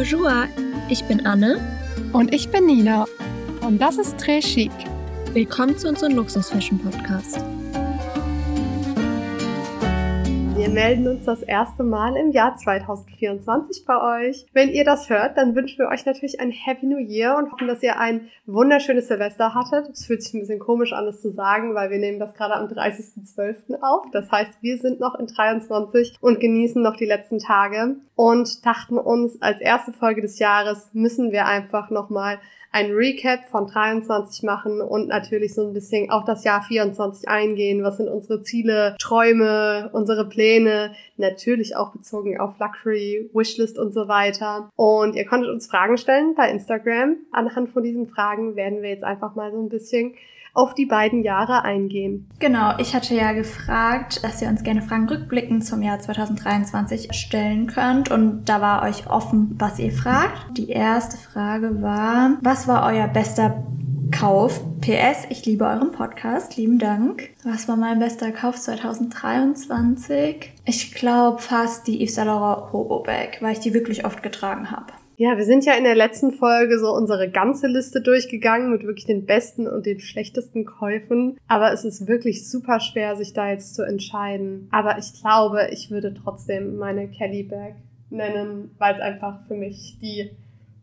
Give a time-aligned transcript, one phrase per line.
[0.00, 0.46] Bonjour,
[0.88, 1.60] ich bin Anne.
[2.14, 3.04] Und ich bin Nina.
[3.60, 4.72] Und das ist Très Chic.
[5.34, 7.38] Willkommen zu unserem Luxus-Fashion-Podcast.
[10.60, 14.44] Wir melden uns das erste Mal im Jahr 2024 bei euch.
[14.52, 17.66] Wenn ihr das hört, dann wünschen wir euch natürlich ein Happy New Year und hoffen,
[17.66, 19.88] dass ihr ein wunderschönes Silvester hattet.
[19.88, 22.56] Es fühlt sich ein bisschen komisch an, das zu sagen, weil wir nehmen das gerade
[22.56, 23.80] am 30.12.
[23.80, 24.04] auf.
[24.12, 28.98] Das heißt, wir sind noch in 23 und genießen noch die letzten Tage und dachten
[28.98, 32.38] uns, als erste Folge des Jahres müssen wir einfach nochmal
[32.72, 37.82] ein Recap von 23 machen und natürlich so ein bisschen auf das Jahr 24 eingehen.
[37.82, 40.92] Was sind unsere Ziele, Träume, unsere Pläne?
[41.16, 44.70] Natürlich auch bezogen auf Luxury, Wishlist und so weiter.
[44.76, 47.16] Und ihr konntet uns Fragen stellen bei Instagram.
[47.32, 50.14] Anhand von diesen Fragen werden wir jetzt einfach mal so ein bisschen
[50.54, 52.28] auf die beiden Jahre eingehen.
[52.38, 57.66] Genau, ich hatte ja gefragt, dass ihr uns gerne Fragen rückblickend zum Jahr 2023 stellen
[57.66, 60.56] könnt und da war euch offen, was ihr fragt.
[60.56, 63.64] Die erste Frage war, was war euer bester
[64.10, 64.60] Kauf.
[64.80, 66.56] PS, ich liebe euren Podcast.
[66.56, 67.30] Lieben Dank.
[67.44, 70.52] Was war mein bester Kauf 2023?
[70.64, 74.70] Ich glaube fast die Yves Saint Laurent Hobo Bag, weil ich die wirklich oft getragen
[74.70, 74.92] habe.
[75.20, 79.04] Ja, wir sind ja in der letzten Folge so unsere ganze Liste durchgegangen mit wirklich
[79.04, 81.38] den besten und den schlechtesten Käufen.
[81.46, 84.66] Aber es ist wirklich super schwer, sich da jetzt zu entscheiden.
[84.70, 87.74] Aber ich glaube, ich würde trotzdem meine Kelly Bag
[88.08, 90.30] nennen, weil es einfach für mich die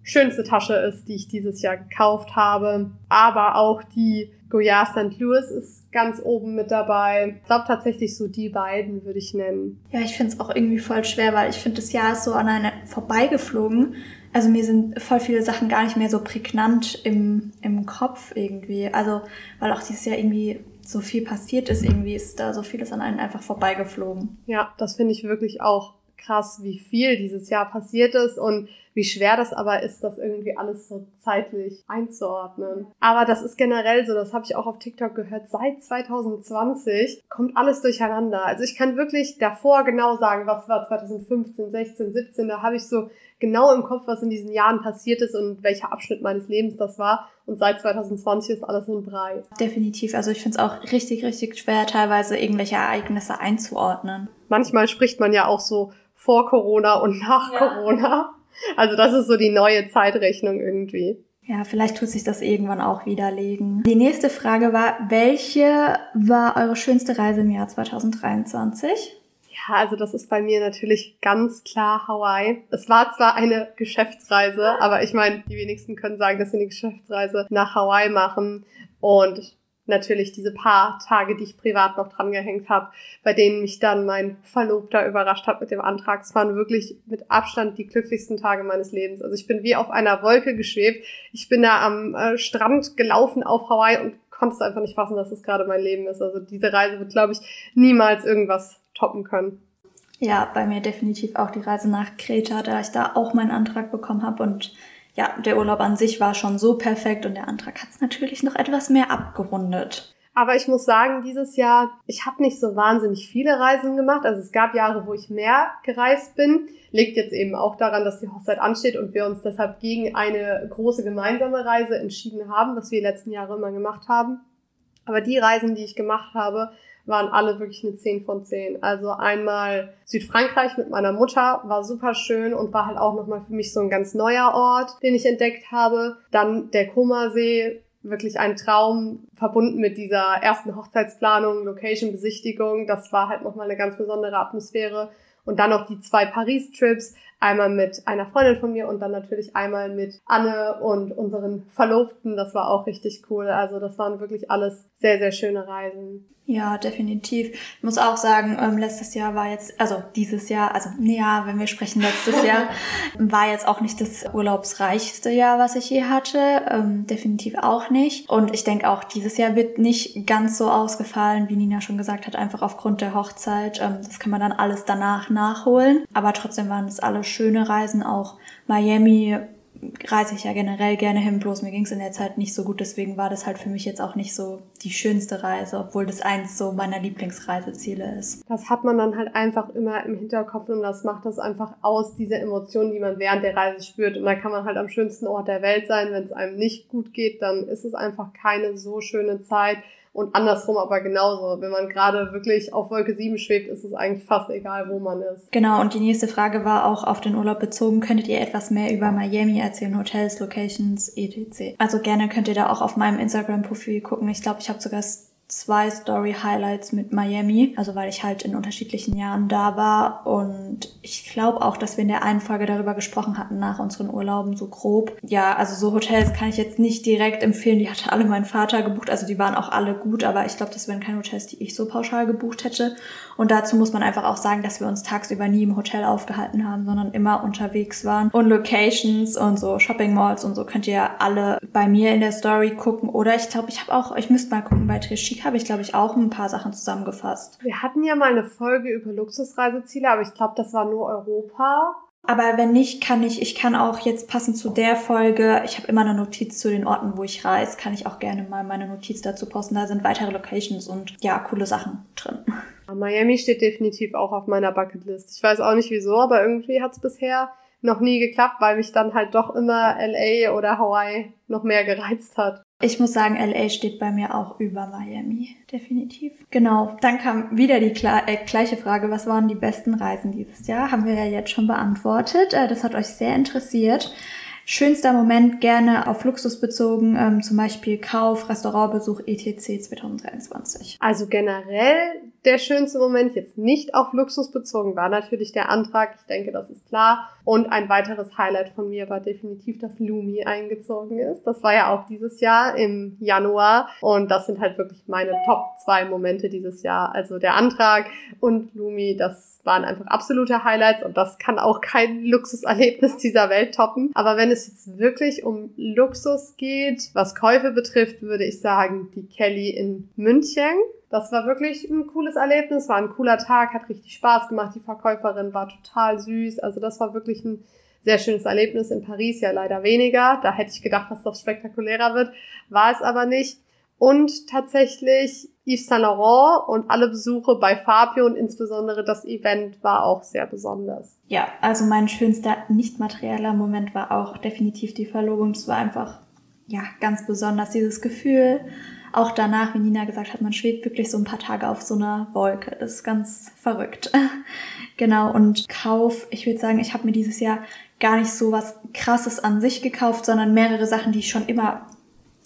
[0.04, 2.92] schönste Tasche ist, die ich dieses Jahr gekauft habe.
[3.10, 5.20] Aber auch die Goyard St.
[5.20, 7.38] Louis ist ganz oben mit dabei.
[7.42, 9.82] Ich glaube tatsächlich so die beiden würde ich nennen.
[9.92, 12.34] Ja, ich finde es auch irgendwie voll schwer, weil ich finde, das Jahr ist so
[12.34, 13.96] an einer vorbeigeflogen
[14.34, 18.88] also mir sind voll viele Sachen gar nicht mehr so prägnant im, im Kopf irgendwie.
[18.88, 19.22] Also,
[19.60, 23.02] weil auch dieses Jahr irgendwie so viel passiert ist, irgendwie ist da so vieles an
[23.02, 24.38] einen einfach vorbeigeflogen.
[24.46, 29.04] Ja, das finde ich wirklich auch krass, wie viel dieses Jahr passiert ist und wie
[29.04, 32.88] schwer das aber ist, das irgendwie alles so zeitlich einzuordnen.
[33.00, 37.56] Aber das ist generell so, das habe ich auch auf TikTok gehört, seit 2020 kommt
[37.56, 38.44] alles durcheinander.
[38.44, 42.88] Also ich kann wirklich davor genau sagen, was war 2015, 16, 17, da habe ich
[42.88, 46.76] so genau im Kopf, was in diesen Jahren passiert ist und welcher Abschnitt meines Lebens
[46.78, 47.30] das war.
[47.46, 49.44] Und seit 2020 ist alles ein Brei.
[49.60, 50.16] Definitiv.
[50.16, 54.28] Also ich finde es auch richtig, richtig schwer, teilweise irgendwelche Ereignisse einzuordnen.
[54.50, 55.92] Manchmal spricht man ja auch so
[56.28, 57.58] vor Corona und nach ja.
[57.58, 58.34] Corona.
[58.76, 61.18] Also das ist so die neue Zeitrechnung irgendwie.
[61.44, 63.82] Ja, vielleicht tut sich das irgendwann auch widerlegen.
[63.84, 69.16] Die nächste Frage war, welche war eure schönste Reise im Jahr 2023?
[69.50, 72.64] Ja, also das ist bei mir natürlich ganz klar Hawaii.
[72.72, 76.68] Es war zwar eine Geschäftsreise, aber ich meine, die wenigsten können sagen, dass sie eine
[76.68, 78.66] Geschäftsreise nach Hawaii machen.
[79.00, 79.56] Und
[79.88, 82.90] natürlich diese paar Tage, die ich privat noch dran gehängt habe,
[83.24, 86.22] bei denen mich dann mein Verlobter überrascht hat mit dem Antrag.
[86.22, 89.22] Es waren wirklich mit Abstand die glücklichsten Tage meines Lebens.
[89.22, 91.06] Also ich bin wie auf einer Wolke geschwebt.
[91.32, 95.16] Ich bin da am äh, Strand gelaufen auf Hawaii und konnte es einfach nicht fassen,
[95.16, 96.22] dass es gerade mein Leben ist.
[96.22, 99.62] Also diese Reise wird, glaube ich, niemals irgendwas toppen können.
[100.20, 103.92] Ja, bei mir definitiv auch die Reise nach Kreta, da ich da auch meinen Antrag
[103.92, 104.74] bekommen habe und
[105.18, 108.44] ja, der Urlaub an sich war schon so perfekt und der Antrag hat es natürlich
[108.44, 110.16] noch etwas mehr abgerundet.
[110.36, 114.24] Aber ich muss sagen, dieses Jahr, ich habe nicht so wahnsinnig viele Reisen gemacht.
[114.24, 116.68] Also es gab Jahre, wo ich mehr gereist bin.
[116.92, 120.70] Liegt jetzt eben auch daran, dass die Hochzeit ansteht und wir uns deshalb gegen eine
[120.70, 124.42] große gemeinsame Reise entschieden haben, was wir die letzten Jahre immer gemacht haben.
[125.06, 126.70] Aber die Reisen, die ich gemacht habe,
[127.08, 128.84] waren alle wirklich eine 10 von 10.
[128.84, 133.54] Also einmal Südfrankreich mit meiner Mutter war super schön und war halt auch nochmal für
[133.54, 136.18] mich so ein ganz neuer Ort, den ich entdeckt habe.
[136.32, 142.88] Dann der Kummersee, wirklich ein Traum, verbunden mit dieser ersten Hochzeitsplanung, Location-Besichtigung.
[142.88, 145.10] Das war halt nochmal eine ganz besondere Atmosphäre.
[145.46, 149.56] Und dann noch die zwei Paris-Trips, einmal mit einer Freundin von mir und dann natürlich
[149.56, 152.36] einmal mit Anne und unseren Verlobten.
[152.36, 153.48] Das war auch richtig cool.
[153.48, 156.26] Also das waren wirklich alles sehr, sehr schöne Reisen.
[156.50, 157.50] Ja, definitiv.
[157.50, 161.60] Ich muss auch sagen, ähm, letztes Jahr war jetzt, also dieses Jahr, also ja, wenn
[161.60, 162.70] wir sprechen letztes Jahr,
[163.20, 166.62] war jetzt auch nicht das urlaubsreichste Jahr, was ich je hatte.
[166.70, 168.30] Ähm, definitiv auch nicht.
[168.30, 172.28] Und ich denke auch, dieses Jahr wird nicht ganz so ausgefallen, wie Nina schon gesagt
[172.28, 173.82] hat, einfach aufgrund der Hochzeit.
[173.82, 176.06] Ähm, das kann man dann alles danach nachholen.
[176.14, 178.36] Aber trotzdem waren es alle schöne Reisen, auch
[178.68, 179.38] Miami
[180.08, 182.64] reise ich ja generell gerne hin, bloß mir ging es in der Zeit nicht so
[182.64, 186.06] gut, deswegen war das halt für mich jetzt auch nicht so die schönste Reise, obwohl
[186.06, 188.44] das eins so meiner Lieblingsreiseziele ist.
[188.50, 192.16] Das hat man dann halt einfach immer im Hinterkopf und das macht das einfach aus,
[192.16, 194.18] diese Emotionen, die man während der Reise spürt.
[194.18, 196.12] Und da kann man halt am schönsten Ort der Welt sein.
[196.12, 199.78] Wenn es einem nicht gut geht, dann ist es einfach keine so schöne Zeit.
[200.18, 201.62] Und andersrum aber genauso.
[201.62, 205.22] Wenn man gerade wirklich auf Wolke 7 schwebt, ist es eigentlich fast egal, wo man
[205.22, 205.52] ist.
[205.52, 208.00] Genau, und die nächste Frage war auch auf den Urlaub bezogen.
[208.00, 209.96] Könntet ihr etwas mehr über Miami erzählen?
[209.96, 211.76] Hotels, Locations, etc.
[211.78, 214.28] Also gerne könnt ihr da auch auf meinem Instagram-Profil gucken.
[214.30, 215.04] Ich glaube, ich habe sogar
[215.50, 220.28] zwei Story-Highlights mit Miami, also weil ich halt in unterschiedlichen Jahren da war.
[220.28, 224.10] Und ich glaube auch, dass wir in der einen Folge darüber gesprochen hatten nach unseren
[224.10, 225.18] Urlauben so grob.
[225.24, 228.82] Ja, also so Hotels kann ich jetzt nicht direkt empfehlen, die hatte alle mein Vater
[228.82, 231.64] gebucht, also die waren auch alle gut, aber ich glaube, das wären keine Hotels, die
[231.64, 232.98] ich so pauschal gebucht hätte.
[233.38, 236.68] Und dazu muss man einfach auch sagen, dass wir uns tagsüber nie im Hotel aufgehalten
[236.70, 238.30] haben, sondern immer unterwegs waren.
[238.32, 242.34] Und Locations und so Shopping Malls und so könnt ihr alle bei mir in der
[242.34, 243.08] Story gucken.
[243.08, 245.66] Oder ich glaube, ich habe auch, ich müsste mal gucken bei Trichy Musik habe ich,
[245.66, 247.60] glaube ich, auch ein paar Sachen zusammengefasst.
[247.64, 251.96] Wir hatten ja mal eine Folge über Luxusreiseziele, aber ich glaube, das war nur Europa.
[252.24, 255.88] Aber wenn nicht, kann ich, ich kann auch jetzt passend zu der Folge, ich habe
[255.88, 258.88] immer eine Notiz zu den Orten, wo ich reise, kann ich auch gerne mal meine
[258.88, 259.76] Notiz dazu posten.
[259.76, 262.40] Da sind weitere Locations und ja, coole Sachen drin.
[262.92, 265.38] Miami steht definitiv auch auf meiner Bucketlist.
[265.38, 267.52] Ich weiß auch nicht wieso, aber irgendwie hat es bisher
[267.82, 272.38] noch nie geklappt, weil mich dann halt doch immer LA oder Hawaii noch mehr gereizt
[272.38, 272.64] hat.
[272.80, 276.34] Ich muss sagen, LA steht bei mir auch über Miami, definitiv.
[276.52, 280.92] Genau, dann kam wieder die äh, gleiche Frage, was waren die besten Reisen dieses Jahr?
[280.92, 282.54] Haben wir ja jetzt schon beantwortet.
[282.54, 284.14] Äh, das hat euch sehr interessiert.
[284.70, 290.98] Schönster Moment gerne auf Luxus bezogen, ähm, zum Beispiel Kauf, Restaurantbesuch, ETC 2023.
[291.00, 296.16] Also generell der schönste Moment jetzt nicht auf Luxus bezogen war natürlich der Antrag.
[296.18, 297.30] Ich denke, das ist klar.
[297.44, 301.44] Und ein weiteres Highlight von mir war definitiv, dass Lumi eingezogen ist.
[301.44, 303.90] Das war ja auch dieses Jahr im Januar.
[304.00, 307.14] Und das sind halt wirklich meine Top zwei Momente dieses Jahr.
[307.14, 308.06] Also der Antrag
[308.40, 311.04] und Lumi, das waren einfach absolute Highlights.
[311.04, 314.12] Und das kann auch kein Luxuserlebnis dieser Welt toppen.
[314.14, 319.28] Aber wenn es jetzt wirklich um Luxus geht, was Käufe betrifft, würde ich sagen, die
[319.28, 320.78] Kelly in München.
[321.10, 324.76] Das war wirklich ein cooles Erlebnis, war ein cooler Tag, hat richtig Spaß gemacht.
[324.76, 326.60] Die Verkäuferin war total süß.
[326.60, 327.64] Also das war wirklich ein
[328.04, 328.92] sehr schönes Erlebnis.
[328.92, 330.40] In Paris ja leider weniger.
[330.44, 332.34] Da hätte ich gedacht, dass das spektakulärer wird.
[332.70, 333.60] War es aber nicht.
[334.00, 340.06] Und tatsächlich Yves Saint Laurent und alle Besuche bei Fabio und insbesondere das Event war
[340.06, 341.18] auch sehr besonders.
[341.28, 345.52] Ja, also mein schönster nicht materieller Moment war auch definitiv die Verlobung.
[345.52, 346.22] Es war einfach,
[346.68, 348.62] ja, ganz besonders dieses Gefühl,
[349.18, 351.96] auch danach, wie Nina gesagt hat, man schwebt wirklich so ein paar Tage auf so
[351.96, 352.78] einer Wolke.
[352.80, 354.12] Das ist ganz verrückt.
[354.98, 357.60] genau, und Kauf, ich würde sagen, ich habe mir dieses Jahr
[358.00, 361.88] gar nicht so was Krasses an sich gekauft, sondern mehrere Sachen, die ich schon immer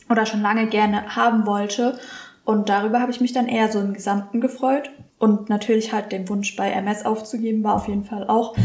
[0.10, 2.00] oder schon lange gerne haben wollte.
[2.46, 4.92] Und darüber habe ich mich dann eher so im Gesamten gefreut.
[5.20, 8.56] Und natürlich halt den Wunsch bei MS aufzugeben, war auf jeden Fall auch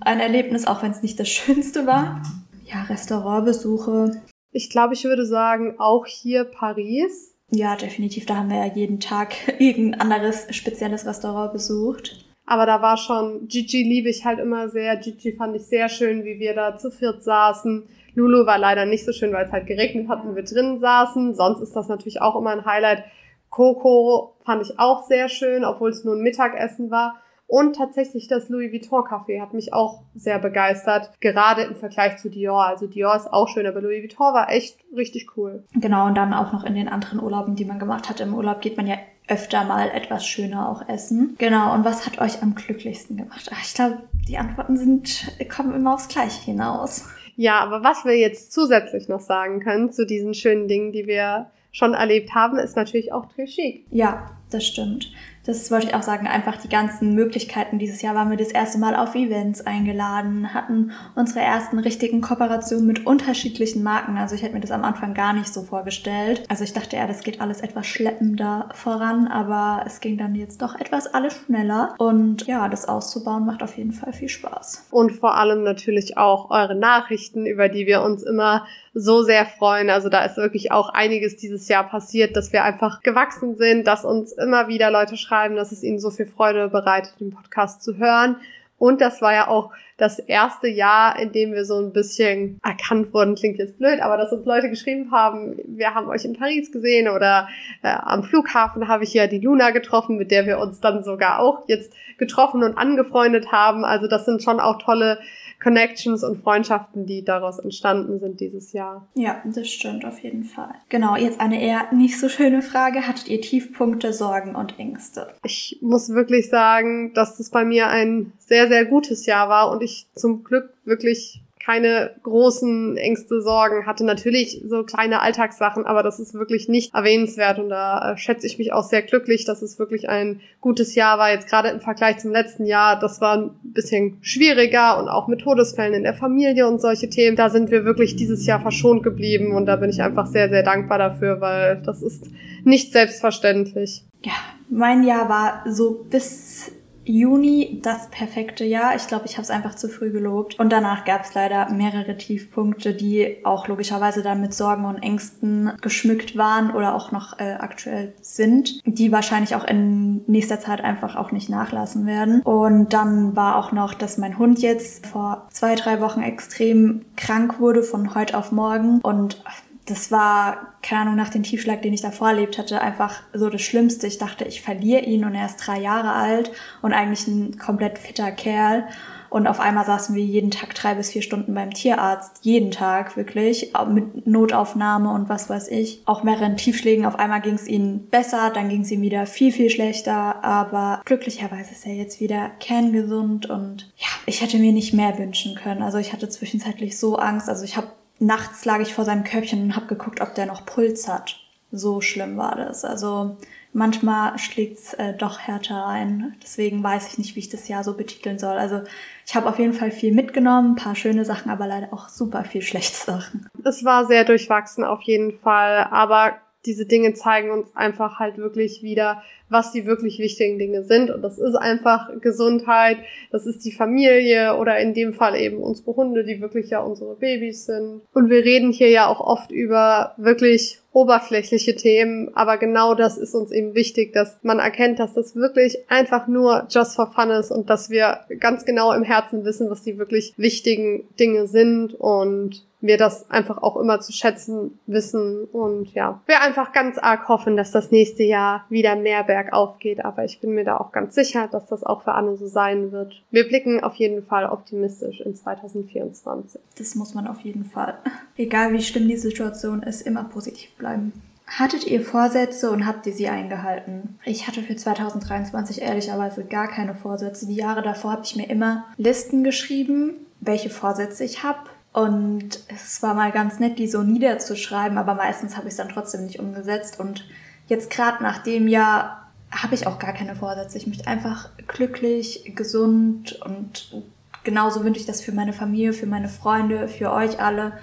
[0.00, 2.22] ein Erlebnis, auch wenn es nicht das Schönste war.
[2.66, 4.22] Ja, Restaurantbesuche.
[4.52, 7.33] Ich glaube, ich würde sagen, auch hier Paris.
[7.50, 8.26] Ja, definitiv.
[8.26, 12.24] Da haben wir ja jeden Tag irgendein anderes spezielles Restaurant besucht.
[12.46, 14.96] Aber da war schon, Gigi liebe ich halt immer sehr.
[14.96, 17.88] Gigi fand ich sehr schön, wie wir da zu viert saßen.
[18.14, 21.34] Lulu war leider nicht so schön, weil es halt geregnet hat und wir drinnen saßen.
[21.34, 23.04] Sonst ist das natürlich auch immer ein Highlight.
[23.50, 27.20] Coco fand ich auch sehr schön, obwohl es nur ein Mittagessen war.
[27.46, 32.30] Und tatsächlich das Louis Vuitton Café hat mich auch sehr begeistert, gerade im Vergleich zu
[32.30, 32.64] Dior.
[32.64, 35.64] Also Dior ist auch schön, aber Louis Vuitton war echt richtig cool.
[35.74, 38.20] Genau, und dann auch noch in den anderen Urlauben, die man gemacht hat.
[38.20, 38.96] Im Urlaub geht man ja
[39.28, 41.34] öfter mal etwas schöner auch essen.
[41.38, 43.50] Genau, und was hat euch am glücklichsten gemacht?
[43.52, 47.08] Ach, ich glaube, die Antworten sind, kommen immer aufs Gleiche hinaus.
[47.36, 51.50] Ja, aber was wir jetzt zusätzlich noch sagen können zu diesen schönen Dingen, die wir
[51.72, 53.86] schon erlebt haben, ist natürlich auch très chic.
[53.90, 55.10] Ja, das stimmt
[55.46, 57.78] das wollte ich auch sagen, einfach die ganzen Möglichkeiten.
[57.78, 62.86] Dieses Jahr waren wir das erste Mal auf Events eingeladen, hatten unsere ersten richtigen Kooperationen
[62.86, 64.16] mit unterschiedlichen Marken.
[64.16, 66.44] Also ich hätte mir das am Anfang gar nicht so vorgestellt.
[66.48, 70.62] Also ich dachte eher, das geht alles etwas schleppender voran, aber es ging dann jetzt
[70.62, 71.94] doch etwas alles schneller.
[71.98, 74.86] Und ja, das auszubauen macht auf jeden Fall viel Spaß.
[74.90, 79.90] Und vor allem natürlich auch eure Nachrichten, über die wir uns immer so sehr freuen.
[79.90, 84.04] Also da ist wirklich auch einiges dieses Jahr passiert, dass wir einfach gewachsen sind, dass
[84.04, 87.96] uns immer wieder Leute schreiben, dass es ihnen so viel Freude bereitet, den Podcast zu
[87.96, 88.36] hören.
[88.78, 93.14] Und das war ja auch das erste Jahr, in dem wir so ein bisschen erkannt
[93.14, 96.72] wurden, klingt jetzt blöd, aber dass uns Leute geschrieben haben, wir haben euch in Paris
[96.72, 97.48] gesehen oder
[97.82, 101.38] äh, am Flughafen habe ich ja die Luna getroffen, mit der wir uns dann sogar
[101.38, 103.84] auch jetzt getroffen und angefreundet haben.
[103.84, 105.20] Also das sind schon auch tolle
[105.64, 109.08] Connections und Freundschaften, die daraus entstanden sind dieses Jahr.
[109.14, 110.74] Ja, das stimmt auf jeden Fall.
[110.90, 113.08] Genau, jetzt eine eher nicht so schöne Frage.
[113.08, 115.28] Hattet ihr Tiefpunkte, Sorgen und Ängste?
[115.42, 119.82] Ich muss wirklich sagen, dass das bei mir ein sehr, sehr gutes Jahr war und
[119.82, 126.20] ich zum Glück wirklich keine großen Ängste, Sorgen, hatte natürlich so kleine Alltagssachen, aber das
[126.20, 129.78] ist wirklich nicht erwähnenswert und da äh, schätze ich mich auch sehr glücklich, dass es
[129.78, 131.30] wirklich ein gutes Jahr war.
[131.30, 135.40] Jetzt gerade im Vergleich zum letzten Jahr, das war ein bisschen schwieriger und auch mit
[135.40, 137.36] Todesfällen in der Familie und solche Themen.
[137.36, 140.64] Da sind wir wirklich dieses Jahr verschont geblieben und da bin ich einfach sehr, sehr
[140.64, 142.26] dankbar dafür, weil das ist
[142.64, 144.04] nicht selbstverständlich.
[144.22, 144.32] Ja,
[144.68, 146.72] mein Jahr war so bis
[147.04, 148.94] Juni das perfekte Jahr.
[148.96, 150.58] Ich glaube, ich habe es einfach zu früh gelobt.
[150.58, 155.72] Und danach gab es leider mehrere Tiefpunkte, die auch logischerweise dann mit Sorgen und Ängsten
[155.80, 161.16] geschmückt waren oder auch noch äh, aktuell sind, die wahrscheinlich auch in nächster Zeit einfach
[161.16, 162.40] auch nicht nachlassen werden.
[162.42, 167.60] Und dann war auch noch, dass mein Hund jetzt vor zwei, drei Wochen extrem krank
[167.60, 169.00] wurde von heute auf morgen.
[169.00, 169.42] Und
[169.86, 173.60] das war, keine Ahnung, nach dem Tiefschlag, den ich davor erlebt hatte, einfach so das
[173.60, 174.06] Schlimmste.
[174.06, 176.50] Ich dachte, ich verliere ihn und er ist drei Jahre alt
[176.80, 178.84] und eigentlich ein komplett fitter Kerl.
[179.28, 182.38] Und auf einmal saßen wir jeden Tag drei bis vier Stunden beim Tierarzt.
[182.42, 183.72] Jeden Tag, wirklich.
[183.88, 186.02] Mit Notaufnahme und was weiß ich.
[186.06, 187.04] Auch mehreren Tiefschlägen.
[187.04, 190.44] Auf einmal ging es ihm besser, dann ging es ihm wieder viel, viel schlechter.
[190.44, 195.56] Aber glücklicherweise ist er jetzt wieder kerngesund und ja, ich hätte mir nicht mehr wünschen
[195.56, 195.82] können.
[195.82, 197.48] Also ich hatte zwischenzeitlich so Angst.
[197.48, 197.88] Also ich habe
[198.18, 201.36] nachts lag ich vor seinem Körbchen und habe geguckt, ob der noch Puls hat.
[201.70, 202.84] So schlimm war das.
[202.84, 203.36] Also
[203.72, 206.36] manchmal schlägt's äh, doch härter ein.
[206.42, 208.56] Deswegen weiß ich nicht, wie ich das Jahr so betiteln soll.
[208.56, 208.82] Also
[209.26, 212.44] ich habe auf jeden Fall viel mitgenommen, ein paar schöne Sachen, aber leider auch super
[212.44, 213.48] viel schlechte Sachen.
[213.64, 216.34] Es war sehr durchwachsen auf jeden Fall, aber
[216.66, 221.10] diese Dinge zeigen uns einfach halt wirklich wieder, was die wirklich wichtigen Dinge sind.
[221.10, 222.98] Und das ist einfach Gesundheit,
[223.30, 227.14] das ist die Familie oder in dem Fall eben unsere Hunde, die wirklich ja unsere
[227.16, 228.02] Babys sind.
[228.12, 233.34] Und wir reden hier ja auch oft über wirklich oberflächliche Themen, aber genau das ist
[233.34, 237.50] uns eben wichtig, dass man erkennt, dass das wirklich einfach nur just for fun ist
[237.50, 242.62] und dass wir ganz genau im Herzen wissen, was die wirklich wichtigen Dinge sind und
[242.86, 247.56] wir das einfach auch immer zu schätzen wissen und ja, wir einfach ganz arg hoffen,
[247.56, 251.14] dass das nächste Jahr wieder mehr bergauf geht, aber ich bin mir da auch ganz
[251.14, 253.22] sicher, dass das auch für Anne so sein wird.
[253.30, 256.60] Wir blicken auf jeden Fall optimistisch in 2024.
[256.76, 257.96] Das muss man auf jeden Fall.
[258.36, 261.14] Egal wie schlimm die Situation ist, immer positiv bleiben.
[261.46, 264.18] Hattet ihr Vorsätze und habt ihr sie eingehalten?
[264.24, 267.46] Ich hatte für 2023 ehrlicherweise gar keine Vorsätze.
[267.46, 271.60] Die Jahre davor habe ich mir immer Listen geschrieben, welche Vorsätze ich habe
[271.94, 275.88] und es war mal ganz nett, die so niederzuschreiben, aber meistens habe ich es dann
[275.88, 276.98] trotzdem nicht umgesetzt.
[276.98, 277.24] Und
[277.68, 280.76] jetzt gerade nach dem Jahr habe ich auch gar keine Vorsätze.
[280.76, 283.94] Ich möchte einfach glücklich, gesund und
[284.42, 287.74] genauso wünsche ich das für meine Familie, für meine Freunde, für euch alle.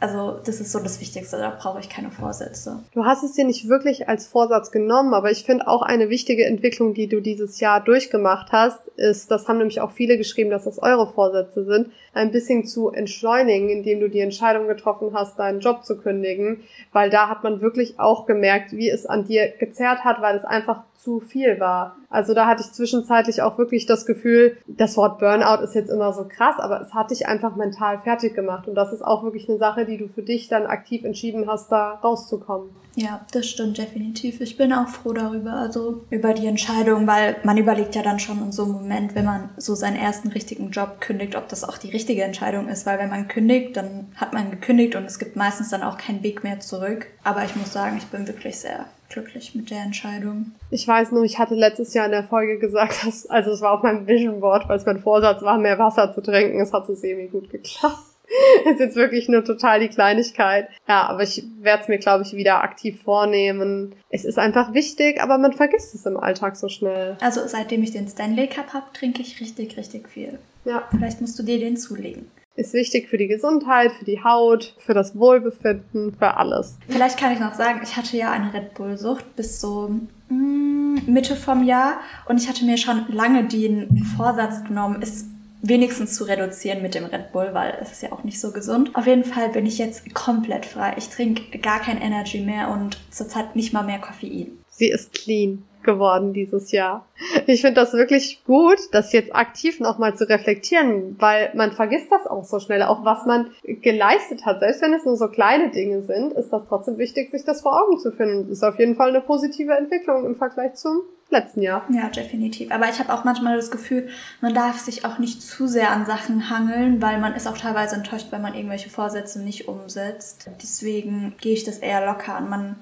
[0.00, 2.82] Also das ist so das Wichtigste, da brauche ich keine Vorsätze.
[2.92, 6.44] Du hast es dir nicht wirklich als Vorsatz genommen, aber ich finde auch eine wichtige
[6.44, 10.64] Entwicklung, die du dieses Jahr durchgemacht hast, ist, das haben nämlich auch viele geschrieben, dass
[10.64, 15.60] das eure Vorsätze sind, ein bisschen zu entschleunigen, indem du die Entscheidung getroffen hast, deinen
[15.60, 16.60] Job zu kündigen,
[16.92, 20.44] weil da hat man wirklich auch gemerkt, wie es an dir gezerrt hat, weil es
[20.44, 21.96] einfach zu viel war.
[22.10, 26.12] Also da hatte ich zwischenzeitlich auch wirklich das Gefühl, das Wort Burnout ist jetzt immer
[26.12, 28.68] so krass, aber es hat dich einfach mental fertig gemacht.
[28.68, 31.70] Und das ist auch wirklich eine Sache, die du für dich dann aktiv entschieden hast,
[31.72, 32.70] da rauszukommen.
[32.96, 34.40] Ja, das stimmt definitiv.
[34.40, 38.42] Ich bin auch froh darüber, also über die Entscheidung, weil man überlegt ja dann schon
[38.42, 41.78] in so einem Moment, wenn man so seinen ersten richtigen Job kündigt, ob das auch
[41.78, 45.36] die richtige Entscheidung ist, weil wenn man kündigt, dann hat man gekündigt und es gibt
[45.36, 47.06] meistens dann auch keinen Weg mehr zurück.
[47.22, 50.52] Aber ich muss sagen, ich bin wirklich sehr glücklich mit der Entscheidung.
[50.70, 53.72] Ich weiß nur, ich hatte letztes Jahr in der Folge gesagt, dass, also es war
[53.72, 56.60] auf meinem Vision Board, weil es mein Vorsatz war, mehr Wasser zu trinken.
[56.60, 58.09] Es hat so semi gut geklappt.
[58.64, 60.68] ist jetzt wirklich nur total die Kleinigkeit.
[60.88, 63.94] Ja, aber ich werde es mir, glaube ich, wieder aktiv vornehmen.
[64.08, 67.16] Es ist einfach wichtig, aber man vergisst es im Alltag so schnell.
[67.20, 70.38] Also seitdem ich den Stanley Cup habe, trinke ich richtig, richtig viel.
[70.64, 70.88] Ja.
[70.90, 74.92] Vielleicht musst du dir den zulegen ist wichtig für die Gesundheit, für die Haut, für
[74.92, 76.76] das Wohlbefinden, für alles.
[76.88, 79.88] Vielleicht kann ich noch sagen, ich hatte ja eine Red Bull-Sucht bis so
[80.28, 85.24] mm, Mitte vom Jahr und ich hatte mir schon lange den Vorsatz genommen, es
[85.62, 88.94] wenigstens zu reduzieren mit dem Red Bull, weil es ist ja auch nicht so gesund.
[88.94, 90.94] Auf jeden Fall bin ich jetzt komplett frei.
[90.96, 94.58] Ich trinke gar kein Energy mehr und zurzeit nicht mal mehr Koffein.
[94.80, 97.06] Sie ist clean geworden dieses Jahr.
[97.46, 102.26] Ich finde das wirklich gut, das jetzt aktiv nochmal zu reflektieren, weil man vergisst das
[102.26, 104.60] auch so schnell, auch was man geleistet hat.
[104.60, 107.78] Selbst wenn es nur so kleine Dinge sind, ist das trotzdem wichtig, sich das vor
[107.78, 108.08] Augen zu.
[108.08, 111.84] Und ist auf jeden Fall eine positive Entwicklung im Vergleich zum letzten Jahr.
[111.90, 112.72] Ja, definitiv.
[112.72, 114.08] Aber ich habe auch manchmal das Gefühl,
[114.40, 117.96] man darf sich auch nicht zu sehr an Sachen hangeln, weil man ist auch teilweise
[117.96, 120.48] enttäuscht, wenn man irgendwelche Vorsätze nicht umsetzt.
[120.62, 122.48] Deswegen gehe ich das eher locker an.
[122.48, 122.76] Man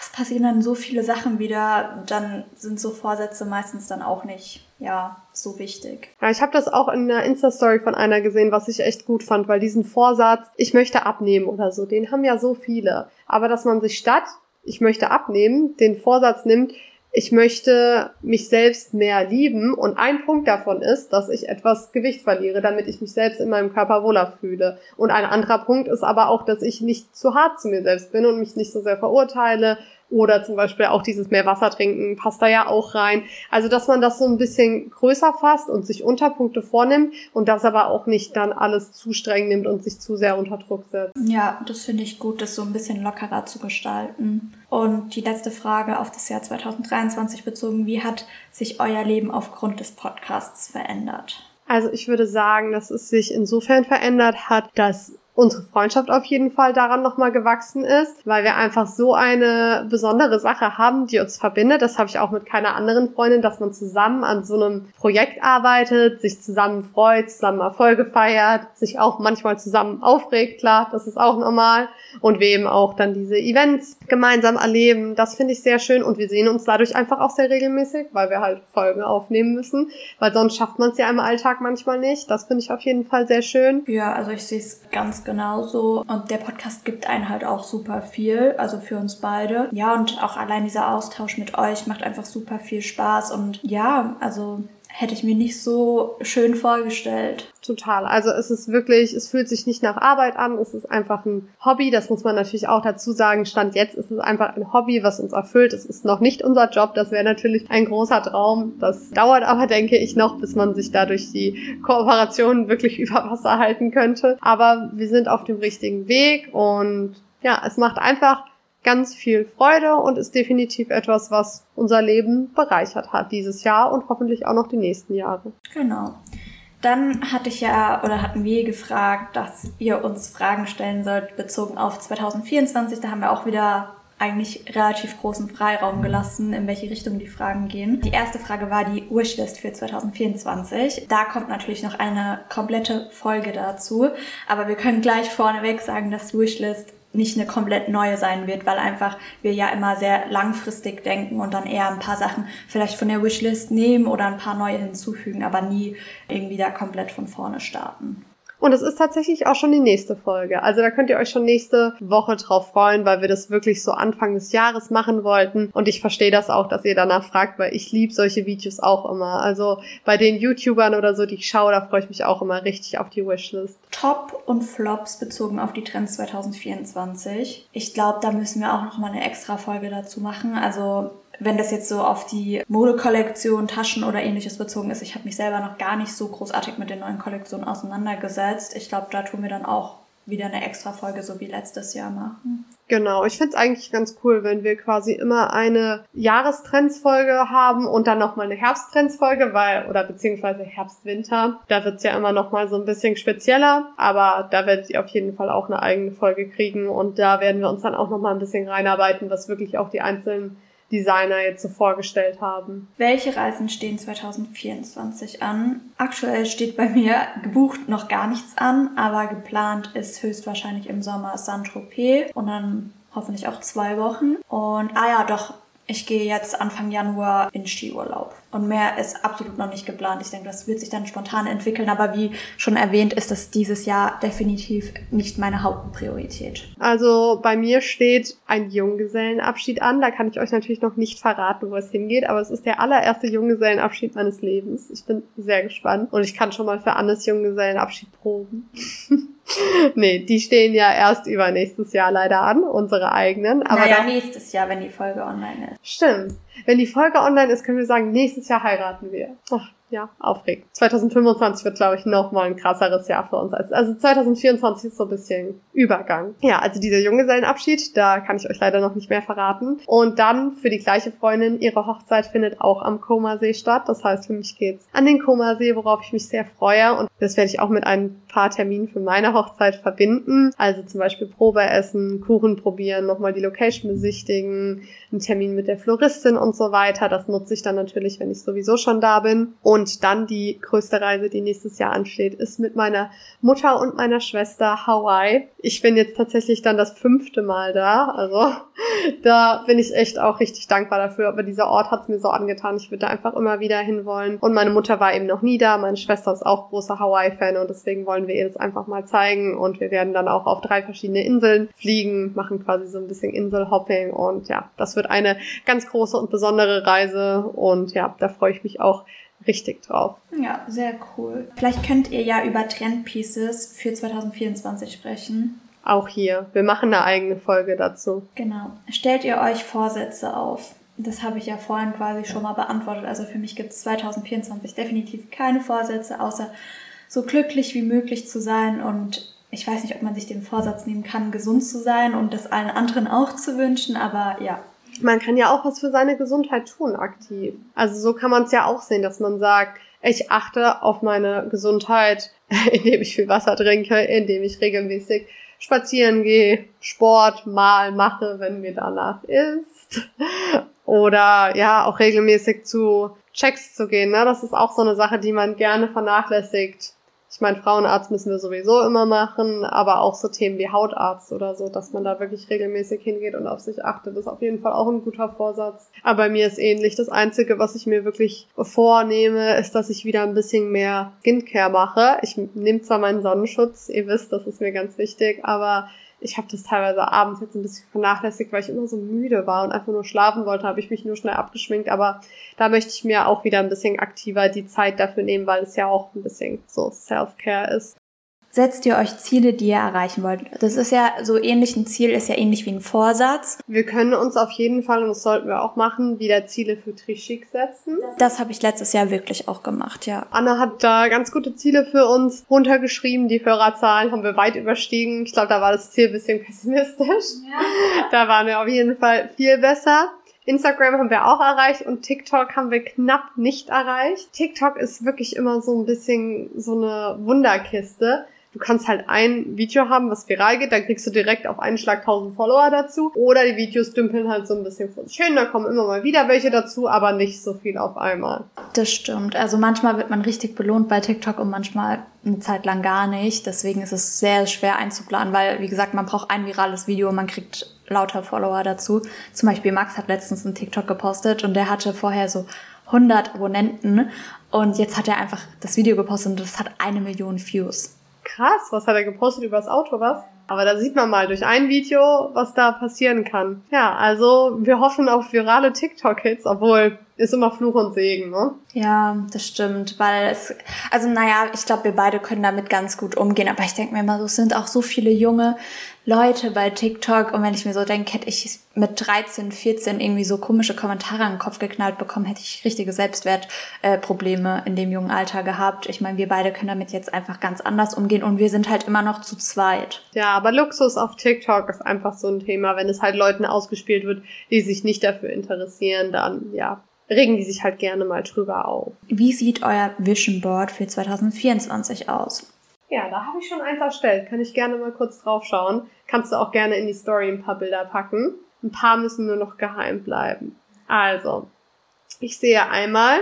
[0.00, 4.66] es passieren dann so viele Sachen wieder, dann sind so Vorsätze meistens dann auch nicht
[4.78, 6.08] ja, so wichtig.
[6.20, 9.22] Ja, ich habe das auch in einer Insta-Story von einer gesehen, was ich echt gut
[9.22, 13.08] fand, weil diesen Vorsatz, ich möchte abnehmen oder so, den haben ja so viele.
[13.26, 14.24] Aber dass man sich statt,
[14.64, 16.72] ich möchte abnehmen, den Vorsatz nimmt,
[17.12, 22.22] ich möchte mich selbst mehr lieben und ein Punkt davon ist, dass ich etwas Gewicht
[22.22, 24.78] verliere, damit ich mich selbst in meinem Körper wohler fühle.
[24.96, 28.12] Und ein anderer Punkt ist aber auch, dass ich nicht zu hart zu mir selbst
[28.12, 29.78] bin und mich nicht so sehr verurteile
[30.10, 33.22] oder zum Beispiel auch dieses mehr Wasser trinken passt da ja auch rein.
[33.50, 37.64] Also, dass man das so ein bisschen größer fasst und sich Unterpunkte vornimmt und das
[37.64, 41.14] aber auch nicht dann alles zu streng nimmt und sich zu sehr unter Druck setzt.
[41.26, 44.52] Ja, das finde ich gut, das so ein bisschen lockerer zu gestalten.
[44.68, 47.86] Und die letzte Frage auf das Jahr 2023 bezogen.
[47.86, 51.44] Wie hat sich euer Leben aufgrund des Podcasts verändert?
[51.66, 56.50] Also ich würde sagen, dass es sich insofern verändert hat, dass unsere Freundschaft auf jeden
[56.50, 61.38] Fall daran nochmal gewachsen ist, weil wir einfach so eine besondere Sache haben, die uns
[61.38, 61.80] verbindet.
[61.80, 65.42] Das habe ich auch mit keiner anderen Freundin, dass man zusammen an so einem Projekt
[65.42, 71.16] arbeitet, sich zusammen freut, zusammen Erfolge feiert, sich auch manchmal zusammen aufregt, klar, das ist
[71.16, 71.88] auch normal.
[72.20, 75.14] Und wir eben auch dann diese Events gemeinsam erleben.
[75.14, 78.28] Das finde ich sehr schön und wir sehen uns dadurch einfach auch sehr regelmäßig, weil
[78.28, 82.30] wir halt Folgen aufnehmen müssen, weil sonst schafft man es ja im Alltag manchmal nicht.
[82.30, 83.84] Das finde ich auf jeden Fall sehr schön.
[83.86, 86.04] Ja, also ich sehe es ganz genauso.
[86.08, 89.68] Und der Podcast gibt einen halt auch super viel, also für uns beide.
[89.72, 93.30] Ja, und auch allein dieser Austausch mit euch macht einfach super viel Spaß.
[93.30, 97.50] Und ja, also hätte ich mir nicht so schön vorgestellt.
[97.62, 98.04] Total.
[98.04, 101.48] Also es ist wirklich, es fühlt sich nicht nach Arbeit an, es ist einfach ein
[101.64, 103.46] Hobby, das muss man natürlich auch dazu sagen.
[103.46, 105.72] Stand jetzt ist es einfach ein Hobby, was uns erfüllt.
[105.72, 108.74] Es ist noch nicht unser Job, das wäre natürlich ein großer Traum.
[108.78, 113.58] Das dauert aber, denke ich, noch, bis man sich dadurch die Kooperation wirklich über Wasser
[113.58, 114.36] halten könnte.
[114.40, 118.44] Aber wir sind auf dem richtigen Weg und ja, es macht einfach
[118.82, 124.08] ganz viel Freude und ist definitiv etwas, was unser Leben bereichert hat dieses Jahr und
[124.08, 125.52] hoffentlich auch noch die nächsten Jahre.
[125.74, 126.14] Genau.
[126.82, 131.76] Dann hatte ich ja oder hatten wir gefragt, dass ihr uns Fragen stellen sollt bezogen
[131.76, 133.00] auf 2024.
[133.00, 137.68] Da haben wir auch wieder eigentlich relativ großen Freiraum gelassen, in welche Richtung die Fragen
[137.68, 138.02] gehen.
[138.02, 141.06] Die erste Frage war die Wishlist für 2024.
[141.08, 144.08] Da kommt natürlich noch eine komplette Folge dazu,
[144.46, 148.78] aber wir können gleich vorneweg sagen, dass Wishlist nicht eine komplett neue sein wird, weil
[148.78, 153.08] einfach wir ja immer sehr langfristig denken und dann eher ein paar Sachen vielleicht von
[153.08, 155.96] der Wishlist nehmen oder ein paar neue hinzufügen, aber nie
[156.28, 158.24] irgendwie da komplett von vorne starten.
[158.60, 160.62] Und es ist tatsächlich auch schon die nächste Folge.
[160.62, 163.92] Also da könnt ihr euch schon nächste Woche drauf freuen, weil wir das wirklich so
[163.92, 165.70] Anfang des Jahres machen wollten.
[165.72, 169.10] Und ich verstehe das auch, dass ihr danach fragt, weil ich liebe solche Videos auch
[169.10, 169.40] immer.
[169.42, 172.62] Also bei den YouTubern oder so, die ich schaue, da freue ich mich auch immer
[172.64, 173.78] richtig auf die Wishlist.
[173.90, 177.68] Top und Flops bezogen auf die Trends 2024.
[177.72, 180.54] Ich glaube, da müssen wir auch noch mal eine extra Folge dazu machen.
[180.54, 181.10] Also
[181.40, 185.02] wenn das jetzt so auf die Modekollektion, Taschen oder ähnliches bezogen ist.
[185.02, 188.76] Ich habe mich selber noch gar nicht so großartig mit den neuen Kollektionen auseinandergesetzt.
[188.76, 192.10] Ich glaube, da tun wir dann auch wieder eine extra Folge so wie letztes Jahr
[192.10, 192.64] machen.
[192.88, 198.06] Genau, ich finde es eigentlich ganz cool, wenn wir quasi immer eine Jahrestrendsfolge haben und
[198.06, 201.60] dann nochmal eine Herbsttrendsfolge, weil, oder beziehungsweise Herbst-Winter.
[201.68, 205.36] Da wird's ja immer nochmal so ein bisschen spezieller, aber da werdet ihr auf jeden
[205.36, 208.40] Fall auch eine eigene Folge kriegen und da werden wir uns dann auch nochmal ein
[208.40, 210.56] bisschen reinarbeiten, was wirklich auch die einzelnen
[210.90, 212.88] Designer jetzt so vorgestellt haben.
[212.96, 215.80] Welche Reisen stehen 2024 an?
[215.98, 221.38] Aktuell steht bei mir gebucht noch gar nichts an, aber geplant ist höchstwahrscheinlich im Sommer
[221.38, 224.36] Saint-Tropez und dann hoffentlich auch zwei Wochen.
[224.48, 225.54] Und ah ja, doch,
[225.90, 228.34] ich gehe jetzt Anfang Januar in Skiurlaub.
[228.52, 230.22] Und mehr ist absolut noch nicht geplant.
[230.22, 231.88] Ich denke, das wird sich dann spontan entwickeln.
[231.88, 236.68] Aber wie schon erwähnt, ist das dieses Jahr definitiv nicht meine Hauptpriorität.
[236.78, 240.00] Also bei mir steht ein Junggesellenabschied an.
[240.00, 242.28] Da kann ich euch natürlich noch nicht verraten, wo es hingeht.
[242.28, 244.90] Aber es ist der allererste Junggesellenabschied meines Lebens.
[244.90, 246.12] Ich bin sehr gespannt.
[246.12, 248.68] Und ich kann schon mal für Annes Junggesellenabschied proben.
[249.94, 253.62] nee, die stehen ja erst übernächstes Jahr leider an, unsere eigenen.
[253.62, 255.86] Aber naja, nächstes Jahr, wenn die Folge online ist.
[255.86, 256.34] Stimmt.
[256.66, 259.36] Wenn die Folge online ist, können wir sagen, nächstes Jahr heiraten wir.
[259.50, 260.66] Ach, ja, aufregend.
[260.72, 263.52] 2025 wird, glaube ich, noch mal ein krasseres Jahr für uns.
[263.52, 266.34] Also 2024 ist so ein bisschen Übergang.
[266.40, 269.80] Ja, also dieser Junggesellenabschied, da kann ich euch leider noch nicht mehr verraten.
[269.86, 273.84] Und dann für die gleiche Freundin, ihre Hochzeit findet auch am Komasee statt.
[273.86, 276.96] Das heißt, für mich geht's an den Komasee, worauf ich mich sehr freue.
[276.96, 280.52] Und das werde ich auch mit ein paar Terminen für meine Hochzeit verbinden.
[280.56, 285.78] Also zum Beispiel Probe essen, Kuchen probieren, nochmal die Location besichtigen, einen Termin mit der
[285.78, 287.08] Floristin und so weiter.
[287.08, 289.54] Das nutze ich dann natürlich, wenn ich sowieso schon da bin.
[289.62, 294.20] Und dann die größte Reise, die nächstes Jahr ansteht, ist mit meiner Mutter und meiner
[294.20, 295.48] Schwester Hawaii.
[295.58, 298.06] Ich bin jetzt tatsächlich dann das fünfte Mal da.
[298.10, 298.54] Also
[299.22, 301.28] da bin ich echt auch richtig dankbar dafür.
[301.28, 302.76] Aber dieser Ort hat es mir so angetan.
[302.76, 304.38] Ich würde da einfach immer wieder hinwollen.
[304.38, 305.78] Und meine Mutter war eben noch nie da.
[305.78, 309.56] Meine Schwester ist auch großer Hawaii-Fan und deswegen wollen wir ihr das einfach mal zeigen.
[309.56, 313.32] Und wir werden dann auch auf drei verschiedene Inseln fliegen, machen quasi so ein bisschen
[313.32, 314.12] Inselhopping.
[314.12, 317.42] Und ja, das wird eine ganz große und besondere Reise.
[317.42, 319.04] Und ja, da freue ich mich auch
[319.46, 320.16] richtig drauf.
[320.38, 321.48] Ja, sehr cool.
[321.56, 325.60] Vielleicht könnt ihr ja über Trendpieces für 2024 sprechen.
[325.82, 326.46] Auch hier.
[326.52, 328.22] Wir machen eine eigene Folge dazu.
[328.34, 328.72] Genau.
[328.90, 330.74] Stellt ihr euch Vorsätze auf?
[330.98, 333.06] Das habe ich ja vorhin quasi schon mal beantwortet.
[333.06, 336.50] Also für mich gibt es 2024 definitiv keine Vorsätze, außer
[337.10, 338.80] so glücklich wie möglich zu sein.
[338.80, 342.32] Und ich weiß nicht, ob man sich den Vorsatz nehmen kann, gesund zu sein und
[342.32, 343.96] das allen anderen auch zu wünschen.
[343.96, 344.62] Aber ja,
[345.02, 347.54] man kann ja auch was für seine Gesundheit tun aktiv.
[347.74, 351.48] Also so kann man es ja auch sehen, dass man sagt, ich achte auf meine
[351.50, 352.30] Gesundheit,
[352.72, 355.26] indem ich viel Wasser trinke, indem ich regelmäßig
[355.58, 360.08] spazieren gehe, Sport mal mache, wenn mir danach ist.
[360.86, 364.10] Oder ja, auch regelmäßig zu Checks zu gehen.
[364.10, 364.24] Ne?
[364.24, 366.94] Das ist auch so eine Sache, die man gerne vernachlässigt.
[367.32, 371.54] Ich meine, Frauenarzt müssen wir sowieso immer machen, aber auch so Themen wie Hautarzt oder
[371.54, 374.72] so, dass man da wirklich regelmäßig hingeht und auf sich achtet, ist auf jeden Fall
[374.72, 375.90] auch ein guter Vorsatz.
[376.02, 376.96] Aber bei mir ist ähnlich.
[376.96, 381.70] Das Einzige, was ich mir wirklich vornehme, ist, dass ich wieder ein bisschen mehr Skincare
[381.70, 382.18] mache.
[382.22, 385.88] Ich nehme zwar meinen Sonnenschutz, ihr wisst, das ist mir ganz wichtig, aber
[386.20, 389.64] ich habe das teilweise abends jetzt ein bisschen vernachlässigt, weil ich immer so müde war
[389.64, 391.88] und einfach nur schlafen wollte, habe ich mich nur schnell abgeschminkt.
[391.88, 392.20] Aber
[392.56, 395.76] da möchte ich mir auch wieder ein bisschen aktiver die Zeit dafür nehmen, weil es
[395.76, 397.99] ja auch ein bisschen so Self-Care ist
[398.50, 400.42] setzt ihr euch Ziele, die ihr erreichen wollt.
[400.60, 403.58] Das ist ja so ähnlich, ein Ziel ist ja ähnlich wie ein Vorsatz.
[403.66, 406.94] Wir können uns auf jeden Fall, und das sollten wir auch machen, wieder Ziele für
[406.94, 407.98] Trischik setzen.
[408.18, 410.26] Das habe ich letztes Jahr wirklich auch gemacht, ja.
[410.30, 413.28] Anna hat da ganz gute Ziele für uns runtergeschrieben.
[413.28, 415.24] Die Hörerzahlen haben wir weit überstiegen.
[415.24, 417.40] Ich glaube, da war das Ziel ein bisschen pessimistisch.
[417.48, 418.08] Ja.
[418.10, 420.10] Da waren wir auf jeden Fall viel besser.
[420.44, 424.32] Instagram haben wir auch erreicht und TikTok haben wir knapp nicht erreicht.
[424.32, 429.88] TikTok ist wirklich immer so ein bisschen so eine Wunderkiste Du kannst halt ein Video
[429.88, 433.12] haben, was viral geht, dann kriegst du direkt auf einen Schlag 1000 Follower dazu.
[433.14, 436.02] Oder die Videos dümpeln halt so ein bisschen vor sich hin, da kommen immer mal
[436.02, 438.44] wieder welche dazu, aber nicht so viel auf einmal.
[438.74, 439.36] Das stimmt.
[439.36, 443.46] Also manchmal wird man richtig belohnt bei TikTok und manchmal eine Zeit lang gar nicht.
[443.46, 447.14] Deswegen ist es sehr schwer einzuplanen, weil, wie gesagt, man braucht ein virales Video und
[447.14, 449.02] man kriegt lauter Follower dazu.
[449.32, 452.46] Zum Beispiel Max hat letztens einen TikTok gepostet und der hatte vorher so
[452.86, 454.10] 100 Abonnenten
[454.50, 457.99] und jetzt hat er einfach das Video gepostet und das hat eine Million Views
[458.34, 460.22] krass, was hat er gepostet über das Auto, was?
[460.46, 463.62] Aber da sieht man mal durch ein Video, was da passieren kann.
[463.70, 468.52] Ja, also wir hoffen auf virale TikTok-Hits, obwohl ist immer Fluch und Segen, ne?
[468.72, 470.54] Ja, das stimmt, weil es,
[470.90, 474.00] also naja, ich glaube, wir beide können damit ganz gut umgehen, aber ich denke mir
[474.00, 475.56] immer, so sind auch so viele junge
[476.10, 480.24] Leute bei TikTok und wenn ich mir so denke, hätte ich mit 13, 14 irgendwie
[480.24, 484.90] so komische Kommentare an den Kopf geknallt bekommen, hätte ich richtige Selbstwertprobleme äh, in dem
[484.90, 485.88] jungen Alter gehabt.
[485.88, 488.88] Ich meine, wir beide können damit jetzt einfach ganz anders umgehen und wir sind halt
[488.88, 490.02] immer noch zu zweit.
[490.12, 494.02] Ja, aber Luxus auf TikTok ist einfach so ein Thema, wenn es halt Leuten ausgespielt
[494.02, 498.66] wird, die sich nicht dafür interessieren, dann ja, regen die sich halt gerne mal drüber
[498.66, 498.94] auf.
[499.06, 502.52] Wie sieht euer Vision Board für 2024 aus?
[502.90, 504.28] Ja, da habe ich schon eins erstellt.
[504.28, 505.88] Kann ich gerne mal kurz drauf schauen.
[506.08, 508.34] Kannst du auch gerne in die Story ein paar Bilder packen.
[508.62, 510.56] Ein paar müssen nur noch geheim bleiben.
[510.88, 511.48] Also,
[512.18, 513.20] ich sehe einmal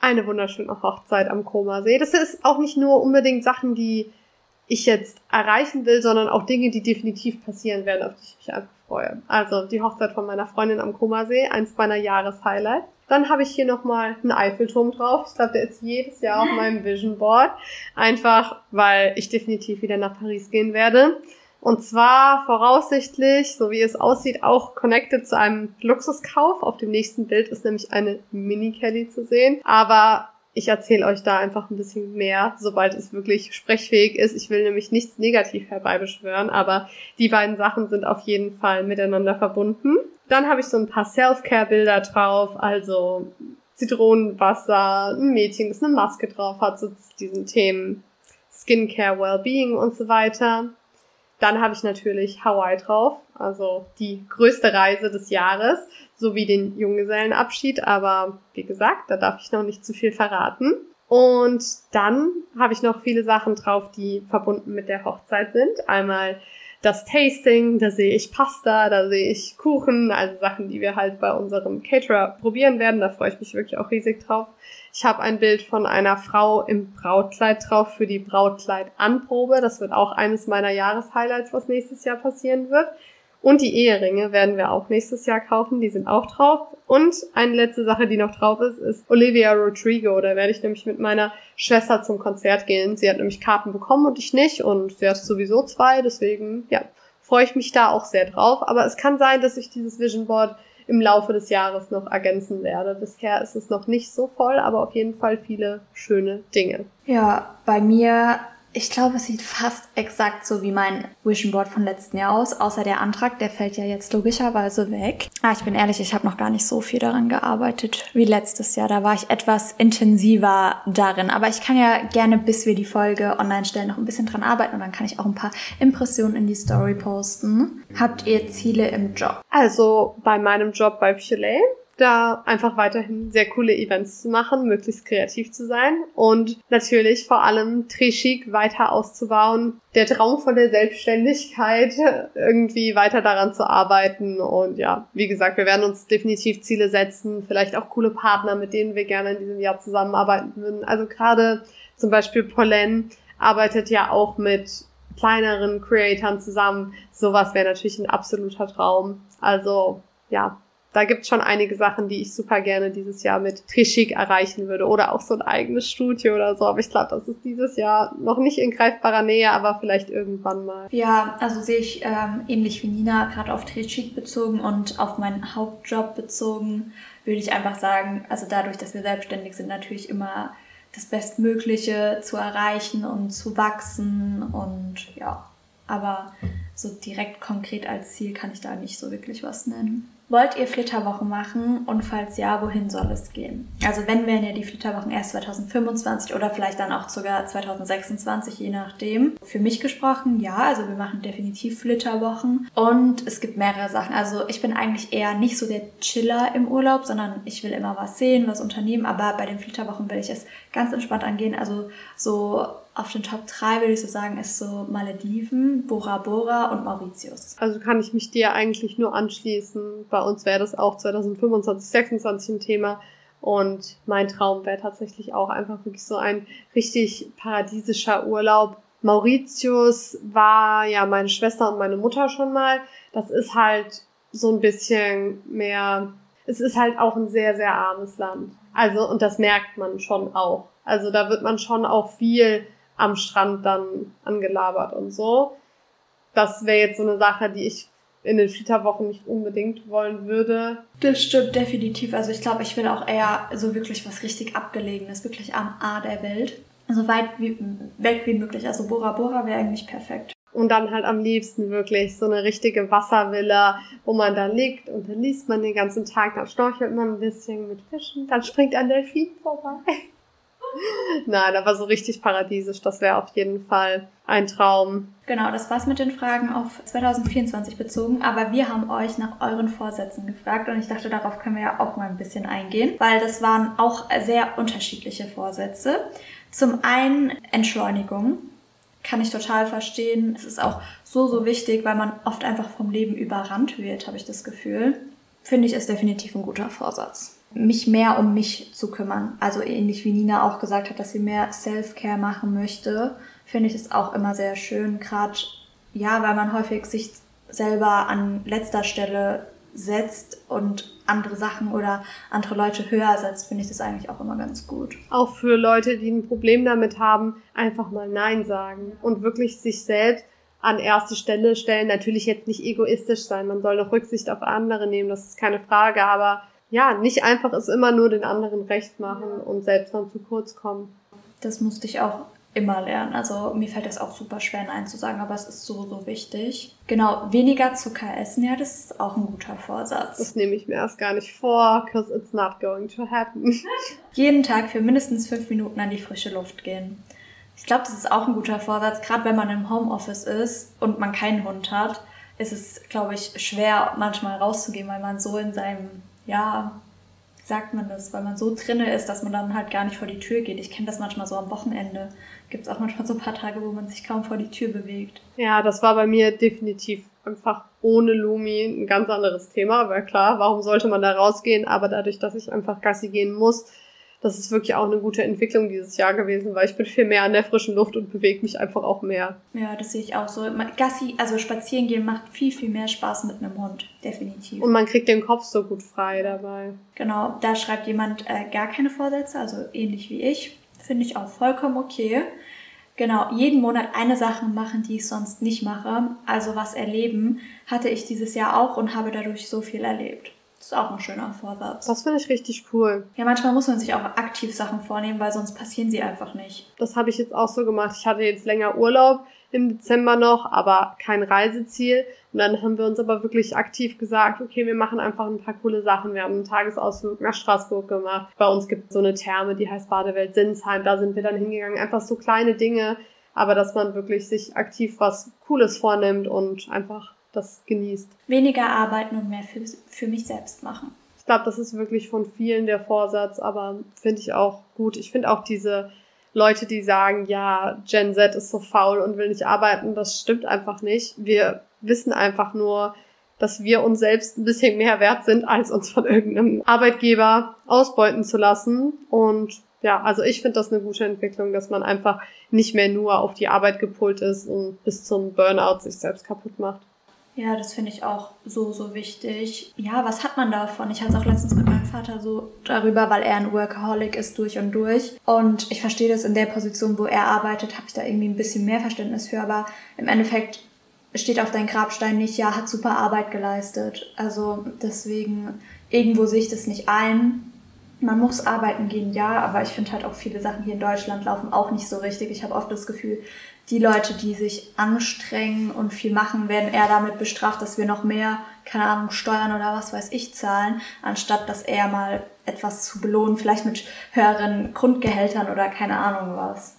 [0.00, 1.98] eine wunderschöne Hochzeit am Komasee.
[1.98, 4.12] Das ist auch nicht nur unbedingt Sachen, die
[4.72, 8.54] ich jetzt erreichen will, sondern auch Dinge, die definitiv passieren werden, auf die ich mich
[8.54, 9.22] einfach freue.
[9.28, 12.90] Also die Hochzeit von meiner Freundin am Komasee, eins meiner Jahreshighlights.
[13.08, 15.26] Dann habe ich hier nochmal einen Eiffelturm drauf.
[15.28, 17.50] Ich glaube, der ist jedes Jahr auf meinem Vision Board.
[17.94, 21.20] Einfach, weil ich definitiv wieder nach Paris gehen werde.
[21.60, 26.62] Und zwar voraussichtlich, so wie es aussieht, auch connected zu einem Luxuskauf.
[26.62, 29.60] Auf dem nächsten Bild ist nämlich eine Mini-Kelly zu sehen.
[29.64, 34.36] Aber ich erzähle euch da einfach ein bisschen mehr, sobald es wirklich sprechfähig ist.
[34.36, 36.88] Ich will nämlich nichts negativ herbeibeschwören, aber
[37.18, 39.96] die beiden Sachen sind auf jeden Fall miteinander verbunden.
[40.28, 43.32] Dann habe ich so ein paar Self-Care-Bilder drauf, also
[43.74, 48.04] Zitronenwasser, ein Mädchen, das eine Maske drauf hat, so zu diesen Themen
[48.50, 50.66] Skincare, Wellbeing und so weiter.
[51.40, 55.80] Dann habe ich natürlich Hawaii drauf, also die größte Reise des Jahres,
[56.22, 60.74] sowie den Junggesellenabschied, aber wie gesagt, da darf ich noch nicht zu viel verraten.
[61.08, 65.86] Und dann habe ich noch viele Sachen drauf, die verbunden mit der Hochzeit sind.
[65.86, 66.40] Einmal
[66.80, 71.20] das Tasting, da sehe ich Pasta, da sehe ich Kuchen, also Sachen, die wir halt
[71.20, 73.00] bei unserem Caterer probieren werden.
[73.00, 74.48] Da freue ich mich wirklich auch riesig drauf.
[74.92, 79.60] Ich habe ein Bild von einer Frau im Brautkleid drauf für die Brautkleid-Anprobe.
[79.60, 82.88] Das wird auch eines meiner Jahreshighlights, was nächstes Jahr passieren wird.
[83.42, 86.68] Und die Eheringe werden wir auch nächstes Jahr kaufen, die sind auch drauf.
[86.86, 90.20] Und eine letzte Sache, die noch drauf ist, ist Olivia Rodrigo.
[90.20, 92.96] Da werde ich nämlich mit meiner Schwester zum Konzert gehen.
[92.96, 94.62] Sie hat nämlich Karten bekommen und ich nicht.
[94.62, 96.82] Und sie hat sowieso zwei, deswegen, ja,
[97.20, 98.60] freue ich mich da auch sehr drauf.
[98.62, 100.54] Aber es kann sein, dass ich dieses Vision Board
[100.86, 102.94] im Laufe des Jahres noch ergänzen werde.
[102.94, 106.84] Bisher ist es noch nicht so voll, aber auf jeden Fall viele schöne Dinge.
[107.06, 108.38] Ja, bei mir
[108.74, 112.54] ich glaube, es sieht fast exakt so wie mein Vision Board von letzten Jahr aus,
[112.54, 115.28] außer der Antrag, der fällt ja jetzt logischerweise weg.
[115.42, 118.76] Ah, ich bin ehrlich, ich habe noch gar nicht so viel daran gearbeitet wie letztes
[118.76, 118.88] Jahr.
[118.88, 121.30] Da war ich etwas intensiver darin.
[121.30, 124.42] Aber ich kann ja gerne, bis wir die Folge online stellen, noch ein bisschen dran
[124.42, 127.84] arbeiten und dann kann ich auch ein paar Impressionen in die Story posten.
[127.98, 129.42] Habt ihr Ziele im Job?
[129.50, 131.60] Also bei meinem Job bei Filet
[132.02, 137.42] da einfach weiterhin sehr coole Events zu machen, möglichst kreativ zu sein und natürlich vor
[137.42, 139.80] allem Trichic weiter auszubauen.
[139.94, 141.94] Der Traum von der Selbstständigkeit,
[142.34, 147.44] irgendwie weiter daran zu arbeiten und ja, wie gesagt, wir werden uns definitiv Ziele setzen,
[147.46, 150.84] vielleicht auch coole Partner, mit denen wir gerne in diesem Jahr zusammenarbeiten würden.
[150.84, 151.62] Also gerade
[151.96, 154.84] zum Beispiel Pollen arbeitet ja auch mit
[155.16, 156.94] kleineren Creatoren zusammen.
[157.12, 159.20] Sowas wäre natürlich ein absoluter Traum.
[159.40, 160.58] Also ja,
[160.92, 164.86] da gibt schon einige Sachen, die ich super gerne dieses Jahr mit Trichik erreichen würde.
[164.86, 166.66] Oder auch so ein eigenes Studio oder so.
[166.66, 170.66] Aber ich glaube, das ist dieses Jahr noch nicht in greifbarer Nähe, aber vielleicht irgendwann
[170.66, 170.88] mal.
[170.90, 175.54] Ja, also sehe ich ähm, ähnlich wie Nina, gerade auf Trichik bezogen und auf meinen
[175.54, 176.92] Hauptjob bezogen,
[177.24, 180.52] würde ich einfach sagen, also dadurch, dass wir selbstständig sind, natürlich immer
[180.94, 185.48] das Bestmögliche zu erreichen und zu wachsen und ja,
[185.86, 186.34] aber
[186.74, 190.08] so direkt konkret als Ziel kann ich da nicht so wirklich was nennen.
[190.32, 193.68] Wollt ihr Flitterwochen machen und falls ja, wohin soll es gehen?
[193.84, 198.70] Also wenn werden ja die Flitterwochen erst 2025 oder vielleicht dann auch sogar 2026, je
[198.70, 199.34] nachdem.
[199.42, 204.14] Für mich gesprochen, ja, also wir machen definitiv Flitterwochen und es gibt mehrere Sachen.
[204.14, 207.94] Also ich bin eigentlich eher nicht so der Chiller im Urlaub, sondern ich will immer
[207.98, 211.54] was sehen, was unternehmen, aber bei den Flitterwochen will ich es ganz entspannt angehen.
[211.54, 216.72] Also so auf den Top 3 würde ich so sagen, ist so Malediven, Bora Bora
[216.72, 217.56] und Mauritius.
[217.58, 220.06] Also kann ich mich dir eigentlich nur anschließen.
[220.10, 223.00] Bei uns wäre das auch 2025, 2026 ein Thema.
[223.40, 228.76] Und mein Traum wäre tatsächlich auch einfach wirklich so ein richtig paradiesischer Urlaub.
[229.00, 232.80] Mauritius war ja meine Schwester und meine Mutter schon mal.
[233.12, 236.12] Das ist halt so ein bisschen mehr,
[236.46, 238.52] es ist halt auch ein sehr, sehr armes Land.
[238.74, 240.68] Also, und das merkt man schon auch.
[240.84, 242.66] Also da wird man schon auch viel
[243.02, 245.56] am Strand dann angelabert und so.
[246.34, 247.88] Das wäre jetzt so eine Sache, die ich
[248.22, 250.78] in den Flitterwochen nicht unbedingt wollen würde.
[251.00, 252.14] Das stimmt definitiv.
[252.14, 256.00] Also ich glaube, ich will auch eher so wirklich was richtig abgelegenes, wirklich am A
[256.00, 256.60] der Welt.
[256.88, 257.58] So weit wie,
[257.98, 258.66] weg wie möglich.
[258.66, 260.32] Also Bora Bora wäre eigentlich perfekt.
[260.52, 265.08] Und dann halt am liebsten wirklich so eine richtige Wasservilla, wo man da liegt und
[265.08, 268.74] dann liest man den ganzen Tag, dann schnorchelt man ein bisschen mit Fischen, dann springt
[268.74, 269.80] ein Delfin vorbei.
[271.26, 275.14] Nein, aber so richtig paradiesisch, das wäre auf jeden Fall ein Traum.
[275.26, 279.68] Genau, das war's mit den Fragen auf 2024 bezogen, aber wir haben euch nach euren
[279.68, 283.20] Vorsätzen gefragt und ich dachte, darauf können wir ja auch mal ein bisschen eingehen, weil
[283.20, 286.00] das waren auch sehr unterschiedliche Vorsätze.
[286.50, 288.38] Zum einen Entschleunigung,
[289.04, 290.34] kann ich total verstehen.
[290.36, 294.16] Es ist auch so, so wichtig, weil man oft einfach vom Leben überrannt wird, habe
[294.16, 294.94] ich das Gefühl.
[295.42, 299.36] Finde ich, ist definitiv ein guter Vorsatz mich mehr um mich zu kümmern.
[299.40, 303.74] Also ähnlich wie Nina auch gesagt hat, dass sie mehr Self-Care machen möchte, finde ich
[303.74, 304.98] es auch immer sehr schön.
[305.00, 305.38] Gerade,
[305.92, 307.12] ja, weil man häufig sich
[307.48, 313.68] selber an letzter Stelle setzt und andere Sachen oder andere Leute höher setzt, finde ich
[313.68, 314.96] das eigentlich auch immer ganz gut.
[315.10, 319.84] Auch für Leute, die ein Problem damit haben, einfach mal Nein sagen und wirklich sich
[319.84, 320.24] selbst
[320.60, 321.88] an erste Stelle stellen.
[321.88, 325.60] Natürlich jetzt nicht egoistisch sein, man soll doch Rücksicht auf andere nehmen, das ist keine
[325.60, 330.10] Frage, aber ja, nicht einfach es immer nur den anderen recht machen und selbst dann
[330.10, 330.88] zu kurz kommen.
[331.42, 332.20] Das musste ich auch
[332.54, 333.12] immer lernen.
[333.12, 336.06] Also mir fällt das auch super schwer, Nein zu sagen, aber es ist so, so
[336.06, 336.74] wichtig.
[336.86, 340.16] Genau, weniger Zucker essen, ja, das ist auch ein guter Vorsatz.
[340.16, 343.52] Das nehme ich mir erst gar nicht vor, because it's not going to happen.
[344.14, 347.02] Jeden Tag für mindestens fünf Minuten an die frische Luft gehen.
[347.54, 350.98] Ich glaube, das ist auch ein guter Vorsatz, gerade wenn man im Homeoffice ist und
[350.98, 352.02] man keinen Hund hat,
[352.38, 356.80] ist es, glaube ich, schwer manchmal rauszugehen, weil man so in seinem ja,
[357.44, 360.06] sagt man das, weil man so drinne ist, dass man dann halt gar nicht vor
[360.06, 360.58] die Tür geht.
[360.58, 362.08] Ich kenne das manchmal so am Wochenende.
[362.50, 364.68] Gibt es auch manchmal so ein paar Tage, wo man sich kaum vor die Tür
[364.68, 365.20] bewegt.
[365.36, 369.80] Ja, das war bei mir definitiv einfach ohne Lumi ein ganz anderes Thema.
[369.80, 371.66] Aber klar, warum sollte man da rausgehen?
[371.66, 373.66] Aber dadurch, dass ich einfach Gassi gehen muss,
[374.22, 377.24] das ist wirklich auch eine gute Entwicklung dieses Jahr gewesen, weil ich bin viel mehr
[377.24, 379.36] an der frischen Luft und bewege mich einfach auch mehr.
[379.52, 380.46] Ja, das sehe ich auch so.
[380.76, 384.62] Gassi, also spazieren gehen macht viel, viel mehr Spaß mit einem Hund, definitiv.
[384.62, 386.70] Und man kriegt den Kopf so gut frei dabei.
[386.94, 390.56] Genau, da schreibt jemand äh, gar keine Vorsätze, also ähnlich wie ich.
[390.78, 392.22] Finde ich auch vollkommen okay.
[392.96, 396.10] Genau, jeden Monat eine Sache machen, die ich sonst nicht mache.
[396.26, 400.30] Also was erleben, hatte ich dieses Jahr auch und habe dadurch so viel erlebt.
[400.62, 401.86] Das ist auch ein schöner Vorsatz.
[401.86, 403.04] Das finde ich richtig cool.
[403.16, 406.72] Ja, manchmal muss man sich auch aktiv Sachen vornehmen, weil sonst passieren sie einfach nicht.
[406.78, 407.96] Das habe ich jetzt auch so gemacht.
[407.98, 412.04] Ich hatte jetzt länger Urlaub im Dezember noch, aber kein Reiseziel.
[412.32, 415.54] Und dann haben wir uns aber wirklich aktiv gesagt, okay, wir machen einfach ein paar
[415.54, 416.14] coole Sachen.
[416.14, 418.32] Wir haben einen Tagesausflug nach Straßburg gemacht.
[418.38, 420.84] Bei uns gibt es so eine Therme, die heißt Badewelt Sinsheim.
[420.84, 421.76] Da sind wir dann hingegangen.
[421.76, 422.98] Einfach so kleine Dinge,
[423.34, 428.08] aber dass man wirklich sich aktiv was Cooles vornimmt und einfach das genießt.
[428.28, 430.94] Weniger arbeiten und mehr für, für mich selbst machen.
[431.18, 434.96] Ich glaube, das ist wirklich von vielen der Vorsatz, aber finde ich auch gut.
[434.96, 435.92] Ich finde auch diese
[436.34, 440.44] Leute, die sagen, ja, Gen Z ist so faul und will nicht arbeiten, das stimmt
[440.44, 441.14] einfach nicht.
[441.18, 442.94] Wir wissen einfach nur,
[443.38, 448.24] dass wir uns selbst ein bisschen mehr wert sind, als uns von irgendeinem Arbeitgeber ausbeuten
[448.24, 448.92] zu lassen.
[449.10, 453.18] Und ja, also ich finde das eine gute Entwicklung, dass man einfach nicht mehr nur
[453.18, 456.80] auf die Arbeit gepult ist und bis zum Burnout sich selbst kaputt macht.
[457.34, 459.72] Ja, das finde ich auch so, so wichtig.
[459.76, 460.90] Ja, was hat man davon?
[460.90, 464.38] Ich hatte es auch letztens mit meinem Vater so darüber, weil er ein Workaholic ist
[464.38, 465.16] durch und durch.
[465.24, 468.36] Und ich verstehe das in der Position, wo er arbeitet, habe ich da irgendwie ein
[468.36, 469.40] bisschen mehr Verständnis für.
[469.40, 469.64] Aber
[469.96, 470.60] im Endeffekt
[471.14, 474.12] steht auf deinem Grabstein nicht, ja, hat super Arbeit geleistet.
[474.16, 477.50] Also deswegen, irgendwo sehe ich das nicht ein.
[478.00, 481.24] Man muss arbeiten gehen, ja, aber ich finde halt auch viele Sachen hier in Deutschland
[481.24, 482.30] laufen auch nicht so richtig.
[482.30, 483.18] Ich habe oft das Gefühl,
[483.70, 488.04] die Leute, die sich anstrengen und viel machen, werden eher damit bestraft, dass wir noch
[488.04, 493.00] mehr, keine Ahnung, Steuern oder was weiß ich zahlen, anstatt dass eher mal etwas zu
[493.00, 496.76] belohnen, vielleicht mit höheren Grundgehältern oder keine Ahnung was.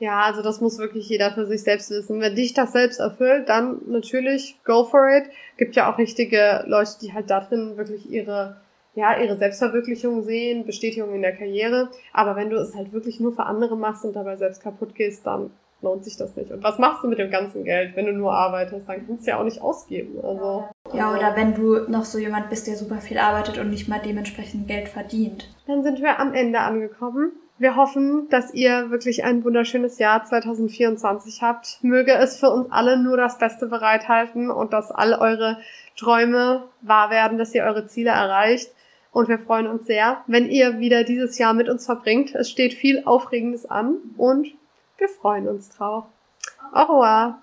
[0.00, 2.20] Ja, also das muss wirklich jeder für sich selbst wissen.
[2.20, 5.24] Wenn dich das selbst erfüllt, dann natürlich go for it.
[5.56, 8.56] Gibt ja auch richtige Leute, die halt da drin wirklich ihre
[8.94, 11.88] ja, ihre Selbstverwirklichung sehen, Bestätigung in der Karriere.
[12.12, 15.24] Aber wenn du es halt wirklich nur für andere machst und dabei selbst kaputt gehst,
[15.24, 16.50] dann lohnt sich das nicht.
[16.50, 18.88] Und was machst du mit dem ganzen Geld, wenn du nur arbeitest?
[18.88, 20.18] Dann kannst du ja auch nicht ausgeben.
[20.22, 23.88] Also, ja, oder wenn du noch so jemand bist, der super viel arbeitet und nicht
[23.88, 25.48] mal dementsprechend Geld verdient.
[25.66, 27.32] Dann sind wir am Ende angekommen.
[27.60, 31.78] Wir hoffen, dass ihr wirklich ein wunderschönes Jahr 2024 habt.
[31.82, 35.58] Möge es für uns alle nur das Beste bereithalten und dass all eure
[35.96, 38.70] Träume wahr werden, dass ihr eure Ziele erreicht.
[39.10, 42.32] Und wir freuen uns sehr, wenn ihr wieder dieses Jahr mit uns verbringt.
[42.36, 44.46] Es steht viel Aufregendes an und
[44.98, 46.04] wir freuen uns drauf.
[46.72, 47.42] Au revoir.